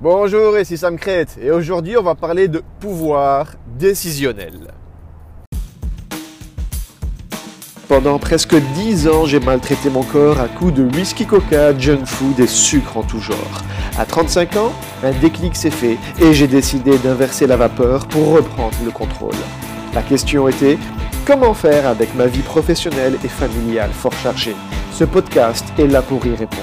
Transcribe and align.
Bonjour, 0.00 0.56
ici 0.56 0.76
Sam 0.76 0.96
Crête 0.96 1.36
et 1.42 1.50
aujourd'hui 1.50 1.96
on 1.96 2.04
va 2.04 2.14
parler 2.14 2.46
de 2.46 2.62
pouvoir 2.78 3.54
décisionnel. 3.80 4.72
Pendant 7.88 8.20
presque 8.20 8.54
10 8.54 9.08
ans, 9.08 9.24
j'ai 9.24 9.40
maltraité 9.40 9.90
mon 9.90 10.04
corps 10.04 10.38
à 10.38 10.46
coups 10.46 10.74
de 10.74 10.84
whisky 10.84 11.26
coca, 11.26 11.76
junk 11.76 12.04
food 12.06 12.38
et 12.38 12.46
sucre 12.46 12.96
en 12.96 13.02
tout 13.02 13.18
genre. 13.18 13.64
À 13.98 14.04
35 14.04 14.56
ans, 14.58 14.72
un 15.02 15.10
déclic 15.10 15.56
s'est 15.56 15.68
fait 15.68 15.98
et 16.20 16.32
j'ai 16.32 16.46
décidé 16.46 16.96
d'inverser 16.98 17.48
la 17.48 17.56
vapeur 17.56 18.06
pour 18.06 18.34
reprendre 18.34 18.76
le 18.84 18.92
contrôle. 18.92 19.34
La 19.94 20.02
question 20.02 20.46
était 20.46 20.78
comment 21.26 21.54
faire 21.54 21.88
avec 21.88 22.14
ma 22.14 22.26
vie 22.26 22.42
professionnelle 22.42 23.18
et 23.24 23.28
familiale 23.28 23.90
fort 23.90 24.14
chargée? 24.22 24.54
Ce 24.92 25.02
podcast 25.02 25.64
est 25.76 25.88
là 25.88 26.02
pour 26.02 26.24
y 26.24 26.36
répondre. 26.36 26.62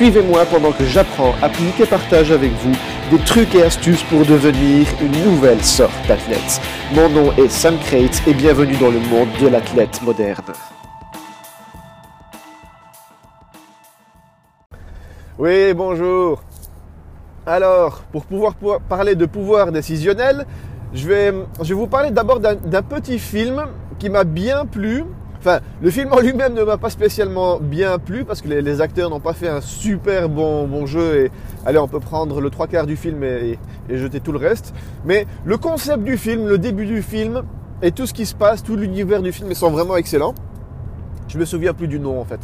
Suivez-moi 0.00 0.46
pendant 0.46 0.72
que 0.72 0.86
j'apprends, 0.86 1.34
applique 1.42 1.78
et 1.78 1.84
partage 1.84 2.32
avec 2.32 2.52
vous 2.52 2.72
des 3.10 3.22
trucs 3.22 3.54
et 3.54 3.64
astuces 3.64 4.02
pour 4.04 4.24
devenir 4.24 4.86
une 5.02 5.24
nouvelle 5.24 5.62
sorte 5.62 5.92
d'athlète. 6.08 6.58
Mon 6.94 7.10
nom 7.10 7.32
est 7.36 7.50
Sam 7.50 7.76
Crate 7.76 8.22
et 8.26 8.32
bienvenue 8.32 8.78
dans 8.78 8.88
le 8.88 8.98
monde 8.98 9.28
de 9.42 9.48
l'athlète 9.48 10.00
moderne. 10.00 10.54
Oui, 15.38 15.74
bonjour. 15.74 16.42
Alors, 17.44 18.00
pour 18.10 18.24
pouvoir 18.24 18.54
parler 18.88 19.14
de 19.14 19.26
pouvoir 19.26 19.70
décisionnel, 19.70 20.46
je 20.94 21.00
je 21.62 21.74
vais 21.74 21.74
vous 21.74 21.88
parler 21.88 22.10
d'abord 22.10 22.40
d'un 22.40 22.82
petit 22.82 23.18
film 23.18 23.66
qui 23.98 24.08
m'a 24.08 24.24
bien 24.24 24.64
plu 24.64 25.04
Enfin, 25.40 25.60
le 25.80 25.90
film 25.90 26.12
en 26.12 26.20
lui-même 26.20 26.52
ne 26.52 26.62
m'a 26.62 26.76
pas 26.76 26.90
spécialement 26.90 27.60
bien 27.60 27.98
plu 27.98 28.26
parce 28.26 28.42
que 28.42 28.48
les, 28.48 28.80
acteurs 28.82 29.08
n'ont 29.08 29.20
pas 29.20 29.32
fait 29.32 29.48
un 29.48 29.62
super 29.62 30.28
bon, 30.28 30.84
jeu 30.84 31.24
et 31.24 31.30
allez, 31.64 31.78
on 31.78 31.88
peut 31.88 31.98
prendre 31.98 32.42
le 32.42 32.50
trois 32.50 32.66
quarts 32.66 32.86
du 32.86 32.94
film 32.94 33.24
et, 33.24 33.58
jeter 33.88 34.20
tout 34.20 34.32
le 34.32 34.38
reste. 34.38 34.74
Mais 35.06 35.26
le 35.46 35.56
concept 35.56 36.04
du 36.04 36.18
film, 36.18 36.46
le 36.46 36.58
début 36.58 36.84
du 36.84 37.00
film 37.00 37.42
et 37.80 37.90
tout 37.90 38.06
ce 38.06 38.12
qui 38.12 38.26
se 38.26 38.34
passe, 38.34 38.62
tout 38.62 38.76
l'univers 38.76 39.22
du 39.22 39.32
film 39.32 39.54
sont 39.54 39.70
vraiment 39.70 39.96
excellents. 39.96 40.34
Je 41.28 41.38
me 41.38 41.46
souviens 41.46 41.72
plus 41.72 41.88
du 41.88 41.98
nom 41.98 42.20
en 42.20 42.24
fait. 42.26 42.40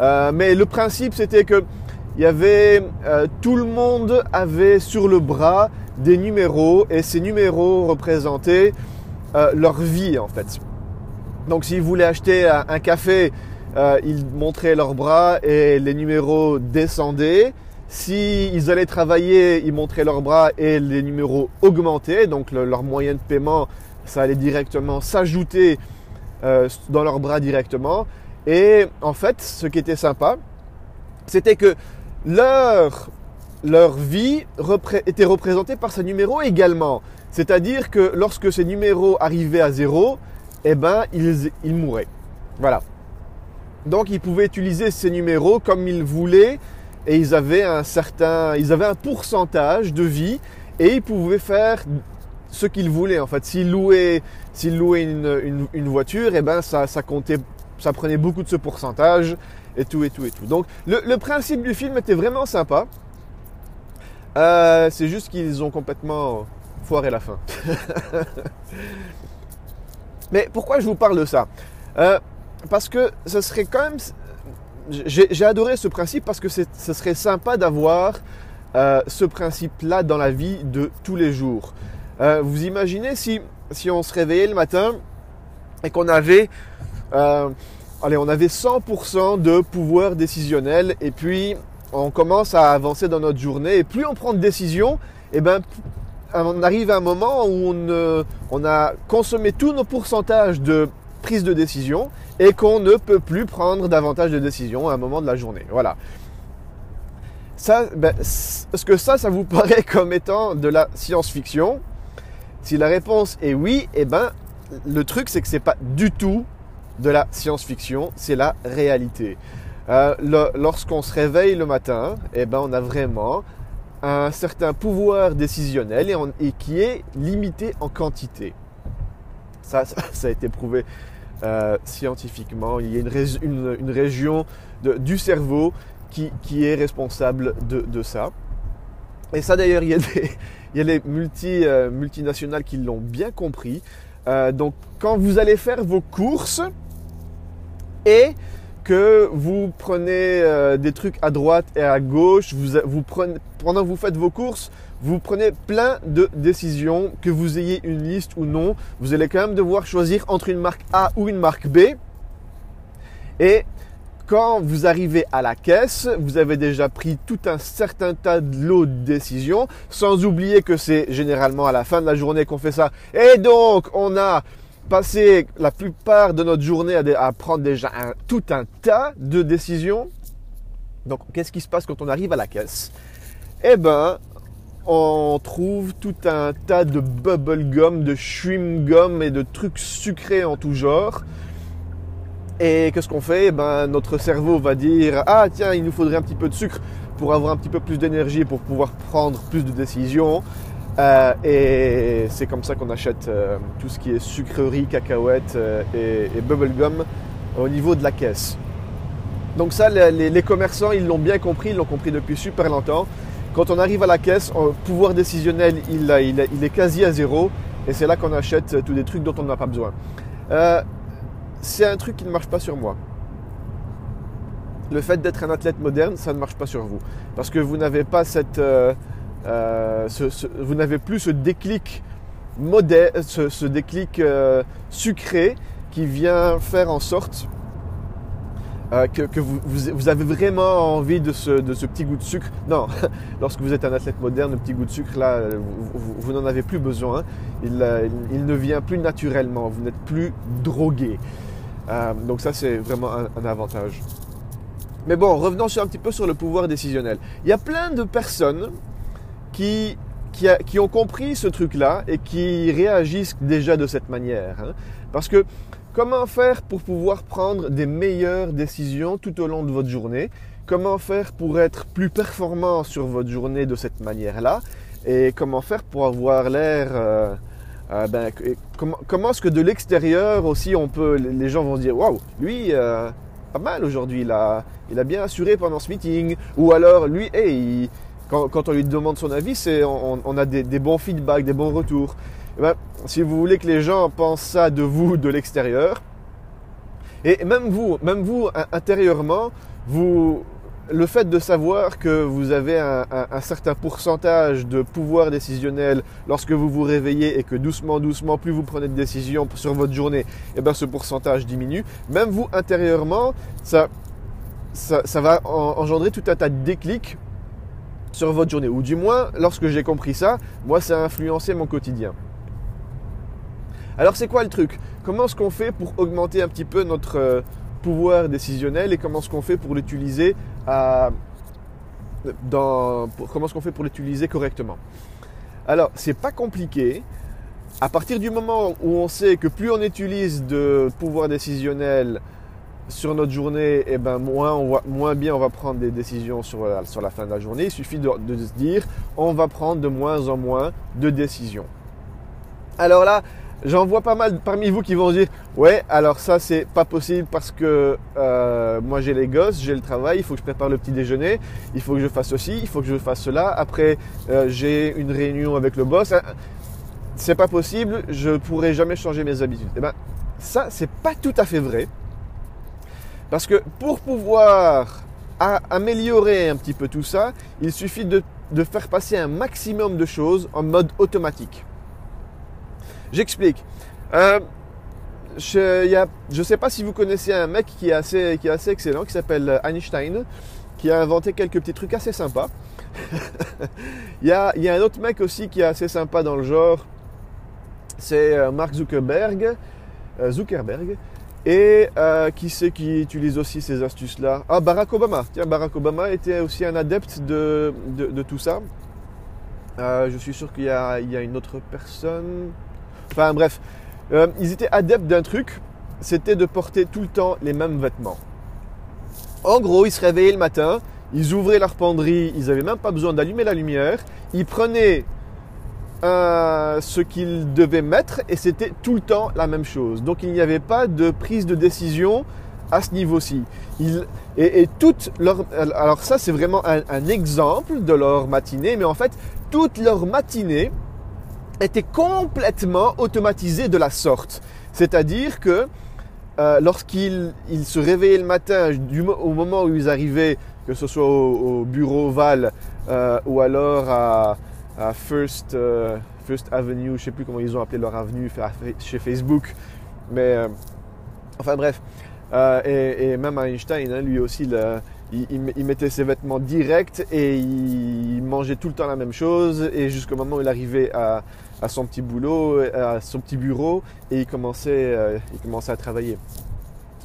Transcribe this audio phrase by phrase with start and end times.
[0.00, 1.62] Euh, mais le principe c'était que
[2.16, 5.68] il y avait euh, tout le monde avait sur le bras
[5.98, 8.72] des numéros et ces numéros représentaient
[9.34, 10.58] euh, leur vie en fait.
[11.48, 13.32] Donc s'ils voulaient acheter un, café,
[13.76, 17.52] euh, ils montraient leurs bras et les numéros descendaient.
[17.88, 22.26] S'ils allaient travailler, ils montraient leurs bras et les numéros augmentaient.
[22.26, 23.68] Donc leur moyen de paiement,
[24.06, 25.78] ça allait directement s'ajouter
[26.44, 28.06] euh, dans leurs bras directement.
[28.46, 30.36] Et en fait, ce qui était sympa,
[31.26, 31.74] c'était que
[32.26, 33.10] leur,
[33.62, 34.46] leur vie
[35.06, 37.02] était représentée par ces numéros également.
[37.30, 40.18] C'est-à-dire que lorsque ces numéros arrivaient à zéro,
[40.64, 42.08] eh ben, ils, ils mouraient.
[42.58, 42.80] Voilà.
[43.86, 46.58] Donc, ils pouvaient utiliser ces numéros comme ils voulaient
[47.06, 50.40] et ils avaient un certain, ils avaient un pourcentage de vie
[50.78, 51.84] et ils pouvaient faire
[52.48, 53.20] ce qu'ils voulaient.
[53.20, 57.38] En fait, s'ils louaient, s'ils louaient une, une, voiture, eh ben, ça, ça comptait,
[57.78, 59.36] ça prenait beaucoup de ce pourcentage
[59.76, 60.46] et tout et tout et tout.
[60.46, 62.86] Donc, le, le principe du film était vraiment sympa.
[64.36, 66.46] Euh, c'est juste qu'ils ont complètement
[66.84, 67.38] foiré la fin.
[70.32, 71.46] Mais pourquoi je vous parle de ça
[71.98, 72.18] euh,
[72.70, 73.98] Parce que ce serait quand même...
[74.90, 78.14] J'ai adoré ce principe parce que ce serait sympa d'avoir
[78.74, 81.72] euh, ce principe-là dans la vie de tous les jours.
[82.20, 83.40] Euh, vous imaginez si,
[83.70, 84.96] si on se réveillait le matin
[85.82, 86.50] et qu'on avait,
[87.12, 91.56] allez, on avait 100% de pouvoir décisionnel et puis
[91.94, 94.94] on commence à avancer dans notre journée et plus on prend de décisions,
[95.32, 95.60] et eh ben
[96.34, 97.74] on arrive à un moment où
[98.50, 100.88] on, a consommé tous nos pourcentages de
[101.22, 105.22] prise de décision et qu'on ne peut plus prendre davantage de décisions à un moment
[105.22, 105.64] de la journée.
[105.70, 105.96] Voilà.
[107.96, 111.80] Ben, est-ce que ça, ça vous paraît comme étant de la science-fiction?
[112.62, 114.32] Si la réponse est oui, eh ben,
[114.86, 116.44] le truc c'est que c'est pas du tout
[116.98, 119.36] de la science-fiction, c'est la réalité.
[119.88, 120.14] Euh,
[120.54, 123.44] lorsqu'on se réveille le matin, eh ben, on a vraiment
[124.04, 128.52] un certain pouvoir décisionnel et, qui est limité en quantité.
[129.62, 130.84] Ça, ça, a été prouvé
[131.42, 132.80] euh, scientifiquement.
[132.80, 134.46] Il y a une, région
[134.82, 135.72] du cerveau
[136.10, 138.30] qui, qui est responsable de, ça.
[139.32, 139.98] Et ça d'ailleurs, il y a
[140.74, 143.82] il y a les multi, euh, multinationales qui l'ont bien compris.
[144.26, 146.62] Euh, donc quand vous allez faire vos courses
[148.04, 148.34] et
[148.84, 153.82] que vous prenez euh, des trucs à droite et à gauche, vous, vous prenez, pendant
[153.82, 154.70] que vous faites vos courses,
[155.02, 159.40] vous prenez plein de décisions, que vous ayez une liste ou non, vous allez quand
[159.40, 161.78] même devoir choisir entre une marque A ou une marque B.
[163.40, 163.64] Et
[164.26, 168.56] quand vous arrivez à la caisse, vous avez déjà pris tout un certain tas de
[168.56, 172.58] lots de décisions, sans oublier que c'est généralement à la fin de la journée qu'on
[172.58, 172.90] fait ça.
[173.12, 174.42] Et donc, on a
[174.88, 177.90] passer la plupart de notre journée à, prendre déjà
[178.26, 180.08] tout un tas de décisions.
[181.06, 182.92] Donc, qu'est-ce qui se passe quand on arrive à la caisse?
[183.62, 184.18] Eh ben,
[184.86, 190.44] on trouve tout un tas de bubble gum, de chewing gum et de trucs sucrés
[190.44, 191.22] en tout genre.
[192.60, 193.46] Et qu'est-ce qu'on fait?
[193.46, 196.54] Eh ben, Notre cerveau va dire Ah, tiens, il nous faudrait un petit peu de
[196.54, 196.80] sucre
[197.16, 200.42] pour avoir un petit peu plus d'énergie pour pouvoir prendre plus de décisions.
[200.98, 205.82] Euh, et c'est comme ça qu'on achète euh, tout ce qui est sucrerie, cacahuètes euh,
[205.92, 207.04] et, et, bubblegum
[207.58, 208.56] au niveau de la caisse.
[209.56, 213.06] Donc ça, les, commerçants, ils l'ont bien compris, ils l'ont compris depuis super longtemps.
[213.54, 217.50] Quand on arrive à la caisse, le pouvoir décisionnel, il, est quasi à zéro.
[217.86, 219.92] Et c'est là qu'on achète tous des trucs dont on n'a pas besoin.
[221.60, 222.96] c'est un truc qui ne marche pas sur moi.
[224.90, 226.98] Le fait d'être un athlète moderne, ça ne marche pas sur vous.
[227.36, 228.60] Parce que vous n'avez pas cette
[229.44, 232.02] vous n'avez plus ce déclic
[232.58, 235.56] modèle, ce, déclic euh, sucré
[235.90, 237.48] qui vient faire en sorte
[238.92, 242.46] euh, que, vous, avez vraiment envie de ce, petit goût de sucre.
[242.68, 242.86] Non,
[243.40, 245.40] lorsque vous êtes un athlète moderne, le petit goût de sucre, là,
[245.94, 247.24] vous, n'en avez plus besoin.
[247.64, 249.68] Il, ne vient plus naturellement.
[249.68, 250.32] Vous n'êtes plus
[250.62, 251.18] drogué.
[252.26, 254.00] donc ça, c'est vraiment un avantage.
[255.06, 257.18] Mais bon, revenons un petit peu sur le pouvoir décisionnel.
[257.44, 258.70] Il y a plein de personnes
[259.54, 259.96] qui,
[260.66, 264.56] qui, ont compris ce truc-là et qui réagissent déjà de cette manière.
[264.60, 264.72] Hein.
[265.12, 265.44] Parce que
[265.92, 270.28] comment faire pour pouvoir prendre des meilleures décisions tout au long de votre journée?
[270.66, 274.60] Comment faire pour être plus performant sur votre journée de cette manière-là?
[275.06, 276.88] Et comment faire pour avoir l'air...
[276.92, 277.34] Euh,
[277.92, 278.32] euh, ben,
[278.76, 282.72] comment, comment est-ce que de l'extérieur aussi on peut les gens vont dire waouh lui
[282.72, 283.10] euh,
[283.54, 284.22] pas mal aujourd'hui.
[284.22, 286.36] Il a, il a bien assuré pendant ce meeting.
[286.56, 287.88] Ou alors, lui, hey,
[288.30, 292.16] quand, on lui demande son avis, c'est, on, a des, bons feedbacks, des bons retours.
[292.58, 292.74] Eh ben,
[293.06, 296.02] si vous voulez que les gens pensent ça de vous de l'extérieur,
[297.24, 299.50] et même vous, même vous intérieurement,
[299.86, 300.44] vous,
[300.90, 306.68] le fait de savoir que vous avez un, certain pourcentage de pouvoir décisionnel lorsque vous
[306.68, 310.26] vous réveillez et que doucement, doucement, plus vous prenez de décisions sur votre journée, et
[310.56, 311.84] eh bien ce pourcentage diminue.
[312.10, 313.88] Même vous, intérieurement, ça,
[314.74, 317.16] ça, va engendrer tout un tas de déclics
[318.14, 318.68] sur votre journée.
[318.68, 322.12] Ou du moins, lorsque j'ai compris ça, moi, ça a influencé mon quotidien.
[323.98, 324.78] Alors c'est quoi le truc?
[325.04, 327.42] Comment est-ce qu'on fait pour augmenter un petit peu notre euh,
[327.82, 330.34] pouvoir décisionnel et comment est-ce qu'on fait pour l'utiliser
[332.50, 334.78] dans, comment est-ce qu'on fait pour l'utiliser correctement?
[335.68, 337.02] Alors, c'est pas compliqué.
[337.80, 342.20] À partir du moment où on sait que plus on utilise de pouvoir décisionnel
[342.88, 346.66] sur notre journée, eh ben moins, on moins bien on va prendre des décisions sur
[346.66, 347.64] la, sur la fin de la journée.
[347.64, 348.84] Il suffit de, se dire,
[349.16, 351.66] on va prendre de moins en moins de décisions.
[352.78, 353.22] Alors là,
[353.64, 357.26] J'en vois pas mal parmi vous qui vont dire ouais alors ça c'est pas possible
[357.30, 360.68] parce que euh, moi j'ai les gosses, j'ai le travail, il faut que je prépare
[360.68, 361.40] le petit déjeuner,
[361.74, 363.48] il faut que je fasse ceci, il faut que je fasse cela.
[363.48, 363.96] Après
[364.28, 366.12] euh, j'ai une réunion avec le boss,
[367.16, 369.68] c'est pas possible, je pourrai jamais changer mes habitudes.
[369.76, 369.94] Eh ben
[370.38, 371.88] ça c'est pas tout à fait vrai
[373.30, 375.02] parce que pour pouvoir
[375.38, 378.22] améliorer un petit peu tout ça, il suffit de
[378.64, 381.64] faire passer un maximum de choses en mode automatique.
[383.14, 383.64] J'explique.
[384.12, 384.40] Euh,
[385.38, 386.06] je
[386.36, 389.04] ne sais pas si vous connaissez un mec qui est assez, qui est assez excellent,
[389.04, 390.24] qui s'appelle Einstein,
[390.78, 392.48] qui a inventé quelques petits trucs assez sympas.
[394.22, 396.84] il, y a, un autre mec aussi qui est assez sympa dans le genre,
[397.98, 399.56] c'est euh, Mark Zuckerberg.
[400.20, 400.96] Euh, Zuckerberg.
[401.46, 401.88] Et
[402.34, 404.44] qui c'est qui utilise aussi ces astuces-là?
[404.48, 405.24] Ah, Barack Obama.
[405.32, 408.60] Tiens, Barack Obama était aussi un adepte de, de, tout ça.
[409.78, 410.70] je suis sûr qu'il y, y
[411.16, 412.50] a une autre personne.
[413.12, 413.60] Enfin bref,
[414.12, 415.60] euh, ils étaient adeptes d'un truc,
[416.00, 418.18] c'était de porter tout le temps les mêmes vêtements.
[419.42, 420.80] En gros, ils se réveillaient le matin,
[421.12, 423.98] ils ouvraient leur penderie, ils n'avaient même pas besoin d'allumer la lumière,
[424.32, 425.04] ils prenaient
[426.02, 430.02] euh, ce qu'ils devaient mettre et c'était tout le temps la même chose.
[430.02, 432.24] Donc il n'y avait pas de prise de décision
[432.70, 433.42] à ce niveau-ci.
[434.36, 439.12] Et, toute leur, alors ça c'est vraiment un, exemple de leur matinée, mais en fait
[439.50, 440.72] toute leur matinée
[441.60, 444.42] était complètement automatisé de la sorte.
[444.72, 445.68] C'est-à-dire que
[446.40, 447.32] euh, lorsqu'ils
[447.64, 448.70] se réveillaient le matin,
[449.20, 450.36] au moment où ils arrivaient,
[450.66, 452.52] que ce soit au, bureau Val
[452.88, 454.36] euh, ou alors à,
[454.94, 458.30] First, euh, First Avenue, je ne sais plus comment ils ont appelé leur avenue
[458.78, 459.54] chez Facebook,
[460.10, 460.36] mais
[461.38, 461.80] enfin bref,
[462.64, 464.48] et, même Einstein, hein, lui aussi,
[465.12, 469.70] il, mettait ses vêtements directs et il mangeait tout le temps la même chose.
[469.72, 471.22] Et jusqu'au moment où il arrivait à,
[471.62, 475.76] à son petit boulot, à son petit bureau et il commençait, euh, il commençait à
[475.76, 476.18] travailler.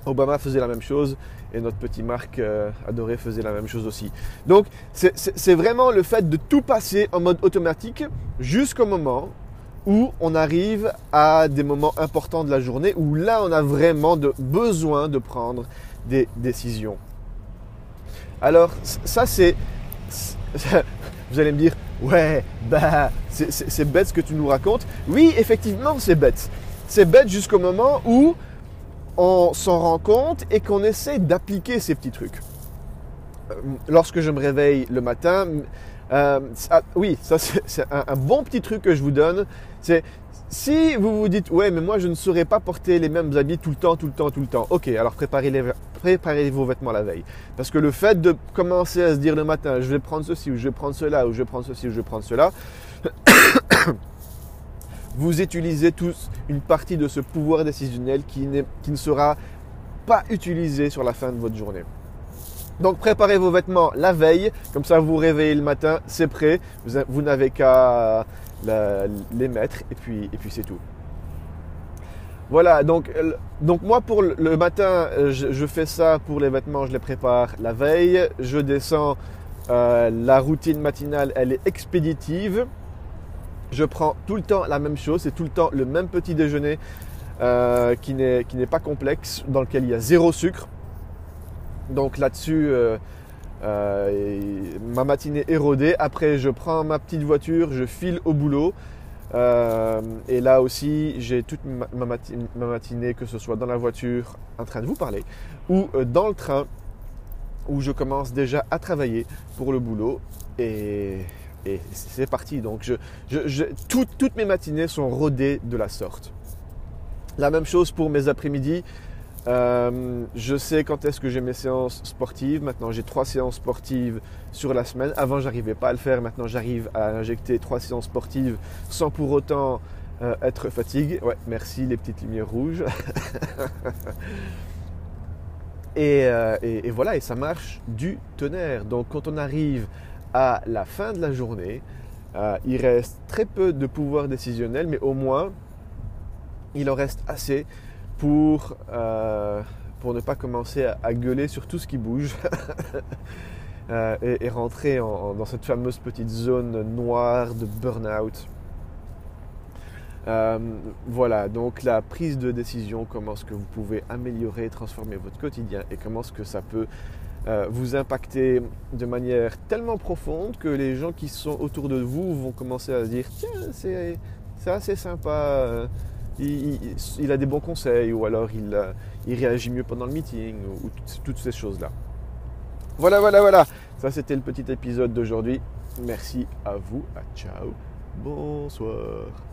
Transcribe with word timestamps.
Obama 0.05 0.37
faisait 0.37 0.59
la 0.59 0.67
même 0.67 0.81
chose 0.81 1.17
et 1.53 1.61
notre 1.61 1.77
petit 1.77 2.03
Marc 2.03 2.39
euh, 2.39 2.71
adoré 2.87 3.17
faisait 3.17 3.41
la 3.41 3.51
même 3.51 3.67
chose 3.67 3.87
aussi. 3.87 4.11
Donc 4.47 4.67
c'est 4.93 5.55
vraiment 5.55 5.91
le 5.91 6.03
fait 6.03 6.29
de 6.29 6.37
tout 6.37 6.61
passer 6.61 7.07
en 7.11 7.19
mode 7.19 7.39
automatique 7.41 8.03
jusqu'au 8.39 8.85
moment 8.85 9.29
où 9.85 10.11
on 10.19 10.35
arrive 10.35 10.93
à 11.11 11.47
des 11.47 11.63
moments 11.63 11.93
importants 11.97 12.43
de 12.43 12.51
la 12.51 12.59
journée 12.59 12.93
où 12.95 13.15
là 13.15 13.41
on 13.43 13.51
a 13.51 13.61
vraiment 13.61 14.17
besoin 14.37 15.07
de 15.07 15.17
prendre 15.17 15.65
des 16.07 16.27
décisions. 16.35 16.97
Alors 18.41 18.71
ça 18.83 19.25
c'est... 19.25 19.55
Vous 21.31 21.39
allez 21.39 21.51
me 21.51 21.59
dire, 21.59 21.75
ouais, 22.01 22.43
bah, 22.69 23.11
c'est 23.29 23.85
bête 23.85 24.07
ce 24.07 24.13
que 24.13 24.21
tu 24.21 24.33
nous 24.33 24.47
racontes. 24.47 24.87
Oui, 25.07 25.31
effectivement, 25.37 25.99
c'est 25.99 26.15
bête. 26.15 26.49
C'est 26.87 27.05
bête 27.05 27.29
jusqu'au 27.29 27.59
moment 27.59 28.01
où 28.03 28.35
on 29.19 29.53
s'en 29.53 29.79
rend 29.79 29.99
compte 29.99 30.45
et 30.49 30.61
qu'on 30.61 30.81
essaie 30.81 31.19
d'appliquer 31.19 31.81
ces 31.81 31.93
petits 31.93 32.11
trucs. 32.11 32.39
Euh, 33.51 33.55
lorsque 33.89 34.21
je 34.21 34.31
me 34.31 34.39
réveille 34.39 34.87
le 34.89 35.01
matin, 35.01 35.45
euh, 36.13 36.39
oui, 36.95 37.17
ça 37.21 37.37
c'est 37.37 37.85
un, 37.91 38.15
bon 38.15 38.43
petit 38.43 38.61
truc 38.61 38.81
que 38.81 38.95
je 38.95 39.03
vous 39.03 39.11
donne. 39.11 39.45
C'est 39.81 40.03
Si 40.47 40.95
vous 40.95 41.19
vous 41.19 41.27
dites, 41.27 41.51
ouais, 41.51 41.69
mais 41.69 41.81
moi 41.81 41.99
je 41.99 42.07
ne 42.07 42.15
saurais 42.15 42.45
pas 42.45 42.61
porter 42.61 42.97
les 42.97 43.09
mêmes 43.09 43.35
habits 43.35 43.57
tout 43.57 43.71
le 43.71 43.75
temps, 43.75 43.97
tout 43.97 44.05
le 44.05 44.13
temps, 44.13 44.31
tout 44.31 44.39
le 44.39 44.47
temps. 44.47 44.67
Ok, 44.69 44.87
alors 44.87 45.11
préparez, 45.11 45.51
les, 45.51 46.49
vos 46.49 46.65
vêtements 46.65 46.93
la 46.93 47.03
veille. 47.03 47.25
Parce 47.57 47.71
que 47.71 47.77
le 47.77 47.91
fait 47.91 48.21
de 48.21 48.37
commencer 48.53 49.03
à 49.03 49.15
se 49.15 49.19
dire 49.19 49.35
le 49.35 49.43
matin, 49.43 49.81
je 49.81 49.87
vais 49.87 49.99
prendre 49.99 50.25
ceci, 50.25 50.49
ou 50.49 50.55
je 50.55 50.63
vais 50.63 50.71
prendre 50.71 50.95
cela, 50.95 51.27
ou 51.27 51.33
je 51.33 51.39
vais 51.39 51.45
prendre 51.45 51.65
ceci, 51.65 51.87
ou 51.87 51.91
je 51.91 51.97
vais 51.97 52.03
prendre 52.03 52.23
cela, 52.23 52.51
vous 55.19 55.41
utilisez 55.41 55.91
tous 55.91 56.31
une 56.47 56.61
partie 56.61 56.95
de 56.95 57.09
ce 57.09 57.19
pouvoir 57.19 57.65
décisionnel 57.65 58.23
qui, 58.25 58.47
ne 58.47 58.95
sera 58.95 59.35
pas 60.05 60.23
utilisé 60.29 60.89
sur 60.89 61.03
la 61.03 61.11
fin 61.11 61.33
de 61.33 61.37
votre 61.37 61.57
journée. 61.57 61.83
Donc 62.79 62.99
préparez 62.99 63.37
vos 63.37 63.51
vêtements 63.51 63.91
la 63.95 64.13
veille, 64.13 64.49
comme 64.73 64.85
ça 64.85 64.97
vous 65.01 65.07
vous 65.07 65.17
réveillez 65.17 65.55
le 65.55 65.61
matin, 65.61 65.99
c'est 66.07 66.27
prêt, 66.27 66.61
vous, 66.85 67.21
n'avez 67.21 67.49
qu'à 67.49 68.25
les 68.65 69.49
mettre 69.49 69.83
et 69.91 69.95
puis, 69.95 70.29
c'est 70.49 70.65
tout. 70.65 70.79
Voilà, 72.49 72.83
donc, 72.83 73.11
donc 73.59 73.81
moi 73.81 73.99
pour 73.99 74.21
le 74.21 74.55
matin, 74.55 75.09
je, 75.31 75.65
fais 75.67 75.85
ça 75.85 76.19
pour 76.25 76.39
les 76.39 76.49
vêtements, 76.49 76.85
je 76.85 76.93
les 76.93 76.99
prépare 76.99 77.49
la 77.59 77.73
veille, 77.73 78.29
je 78.39 78.57
descends, 78.59 79.17
euh, 79.69 80.09
la 80.09 80.39
routine 80.39 80.79
matinale, 80.79 81.33
elle 81.35 81.51
est 81.51 81.67
expéditive. 81.67 82.65
Je 83.71 83.83
prends 83.83 84.15
tout 84.25 84.35
le 84.35 84.41
temps 84.41 84.65
la 84.65 84.79
même 84.79 84.97
chose, 84.97 85.21
c'est 85.21 85.35
tout 85.35 85.43
le 85.43 85.49
temps 85.49 85.69
le 85.71 85.85
même 85.85 86.07
petit 86.07 86.35
déjeuner 86.35 86.79
euh, 87.41 87.95
qui 87.95 88.13
n'est 88.13 88.43
pas 88.69 88.79
complexe, 88.79 89.43
dans 89.47 89.61
lequel 89.61 89.83
il 89.83 89.89
y 89.89 89.93
a 89.93 89.99
zéro 89.99 90.31
sucre. 90.31 90.67
Donc 91.89 92.17
là-dessus, 92.17 92.67
euh, 92.69 92.97
euh, 93.63 94.41
ma 94.93 95.03
matinée 95.03 95.43
est 95.47 95.57
rodée. 95.57 95.95
Après, 95.99 96.37
je 96.37 96.49
prends 96.49 96.83
ma 96.83 96.99
petite 96.99 97.23
voiture, 97.23 97.71
je 97.71 97.85
file 97.85 98.19
au 98.25 98.33
boulot. 98.33 98.73
Euh, 99.35 100.01
et 100.27 100.41
là 100.41 100.61
aussi, 100.61 101.19
j'ai 101.21 101.43
toute 101.43 101.59
ma, 101.65 102.05
matinée, 102.65 103.13
que 103.13 103.25
ce 103.25 103.37
soit 103.37 103.55
dans 103.55 103.65
la 103.65 103.77
voiture 103.77 104.37
en 104.57 104.65
train 104.65 104.81
de 104.81 104.87
vous 104.87 104.95
parler 104.95 105.23
ou 105.69 105.87
dans 106.05 106.27
le 106.27 106.33
train 106.33 106.65
où 107.67 107.79
je 107.79 107.91
commence 107.91 108.33
déjà 108.33 108.65
à 108.71 108.79
travailler 108.79 109.27
pour 109.57 109.71
le 109.71 109.79
boulot. 109.79 110.19
Et, 110.57 111.19
c'est 111.91 112.29
parti. 112.29 112.61
Donc, 112.61 112.91
toutes 113.87 114.35
mes 114.35 114.45
matinées 114.45 114.87
sont 114.87 115.09
rodées 115.09 115.59
de 115.63 115.77
la 115.77 115.89
sorte. 115.89 116.31
La 117.37 117.51
même 117.51 117.65
chose 117.65 117.91
pour 117.91 118.09
mes 118.09 118.27
après-midi. 118.27 118.83
Euh, 119.47 120.25
je 120.35 120.57
sais 120.57 120.83
quand 120.83 121.05
est-ce 121.05 121.19
que 121.19 121.29
j'ai 121.29 121.41
mes 121.41 121.53
séances 121.53 122.01
sportives. 122.03 122.61
Maintenant, 122.61 122.91
j'ai 122.91 123.03
trois 123.03 123.25
séances 123.25 123.55
sportives 123.55 124.19
sur 124.51 124.73
la 124.73 124.83
semaine. 124.83 125.13
Avant, 125.15 125.39
j'arrivais 125.39 125.75
pas 125.75 125.89
à 125.89 125.91
le 125.91 125.97
faire. 125.97 126.21
Maintenant, 126.21 126.47
j'arrive 126.47 126.89
à 126.93 127.11
injecter 127.11 127.57
trois 127.59 127.79
séances 127.79 128.05
sportives 128.05 128.57
sans 128.89 129.09
pour 129.09 129.31
autant 129.31 129.81
euh, 130.21 130.35
être 130.41 130.69
fatigué. 130.69 131.19
Ouais, 131.21 131.37
merci 131.47 131.85
les 131.85 131.97
petites 131.97 132.21
lumières 132.21 132.49
rouges. 132.49 132.83
Euh, 135.97 136.57
et, 136.61 136.91
voilà, 136.91 137.17
et 137.17 137.19
ça 137.19 137.35
marche 137.35 137.81
du 137.87 138.19
tonnerre. 138.37 138.85
Donc, 138.85 139.07
quand 139.09 139.27
on 139.27 139.35
arrive 139.35 139.85
à 140.33 140.61
la 140.67 140.85
fin 140.85 141.13
de 141.13 141.19
la 141.19 141.31
journée, 141.31 141.81
il 142.65 142.77
reste 142.77 143.19
très 143.27 143.45
peu 143.45 143.73
de 143.73 143.87
pouvoir 143.87 144.27
décisionnel, 144.27 144.87
mais 144.87 144.99
au 144.99 145.13
moins, 145.13 145.51
il 146.75 146.89
en 146.89 146.95
reste 146.95 147.23
assez 147.27 147.65
pour, 148.17 148.75
euh, 148.91 149.61
pour 150.01 150.13
ne 150.13 150.19
pas 150.19 150.35
commencer 150.35 150.85
à, 151.01 151.13
gueuler 151.13 151.47
sur 151.47 151.67
tout 151.67 151.79
ce 151.79 151.87
qui 151.87 151.97
bouge 151.97 152.35
euh, 153.89 154.17
et, 154.21 154.49
rentrer 154.49 154.97
dans 154.97 155.45
cette 155.45 155.65
fameuse 155.65 155.97
petite 155.97 156.29
zone 156.29 156.83
noire 156.95 157.53
de 157.55 157.65
burn-out. 157.65 158.47
Euh, 160.27 160.59
voilà, 161.07 161.47
donc 161.47 161.83
la 161.83 162.01
prise 162.01 162.37
de 162.37 162.51
décision, 162.51 163.05
comment 163.09 163.33
est-ce 163.33 163.45
que 163.45 163.53
vous 163.53 163.65
pouvez 163.73 164.03
améliorer, 164.09 164.69
transformer 164.69 165.15
votre 165.15 165.39
quotidien 165.39 165.81
et 165.89 165.97
comment 165.97 166.19
est-ce 166.21 166.33
que 166.33 166.43
ça 166.43 166.61
peut 166.61 166.87
vous 167.69 167.95
impacter 167.95 168.61
de 168.93 169.05
manière 169.05 169.57
tellement 169.67 169.97
profonde 169.97 170.57
que 170.57 170.67
les 170.67 170.95
gens 170.95 171.11
qui 171.11 171.27
sont 171.27 171.59
autour 171.59 171.89
de 171.89 171.99
vous 171.99 172.39
vont 172.43 172.51
commencer 172.51 172.93
à 172.93 173.05
se 173.05 173.09
dire 173.09 173.25
tiens, 173.37 173.49
c'est 173.71 174.17
assez 174.67 174.95
sympa 174.95 175.87
il, 176.39 177.31
a 177.31 177.37
des 177.37 177.45
bons 177.45 177.59
conseils 177.59 178.13
ou 178.13 178.25
alors 178.25 178.49
il, 178.53 178.73
euh, 178.73 178.93
réagit 179.27 179.69
mieux 179.69 179.83
pendant 179.83 180.05
le 180.05 180.13
meeting 180.13 180.55
ou, 180.83 180.89
toutes 181.23 181.37
ces 181.37 181.51
choses-là. 181.51 181.91
Voilà, 182.97 183.19
voilà, 183.19 183.41
voilà. 183.41 183.65
Ça, 183.97 184.11
c'était 184.11 184.35
le 184.35 184.41
petit 184.41 184.69
épisode 184.71 185.13
d'aujourd'hui. 185.13 185.61
Merci 186.01 186.47
à 186.65 186.75
vous. 186.75 187.03
À 187.15 187.21
ciao. 187.35 187.73
Bonsoir. 188.23 189.48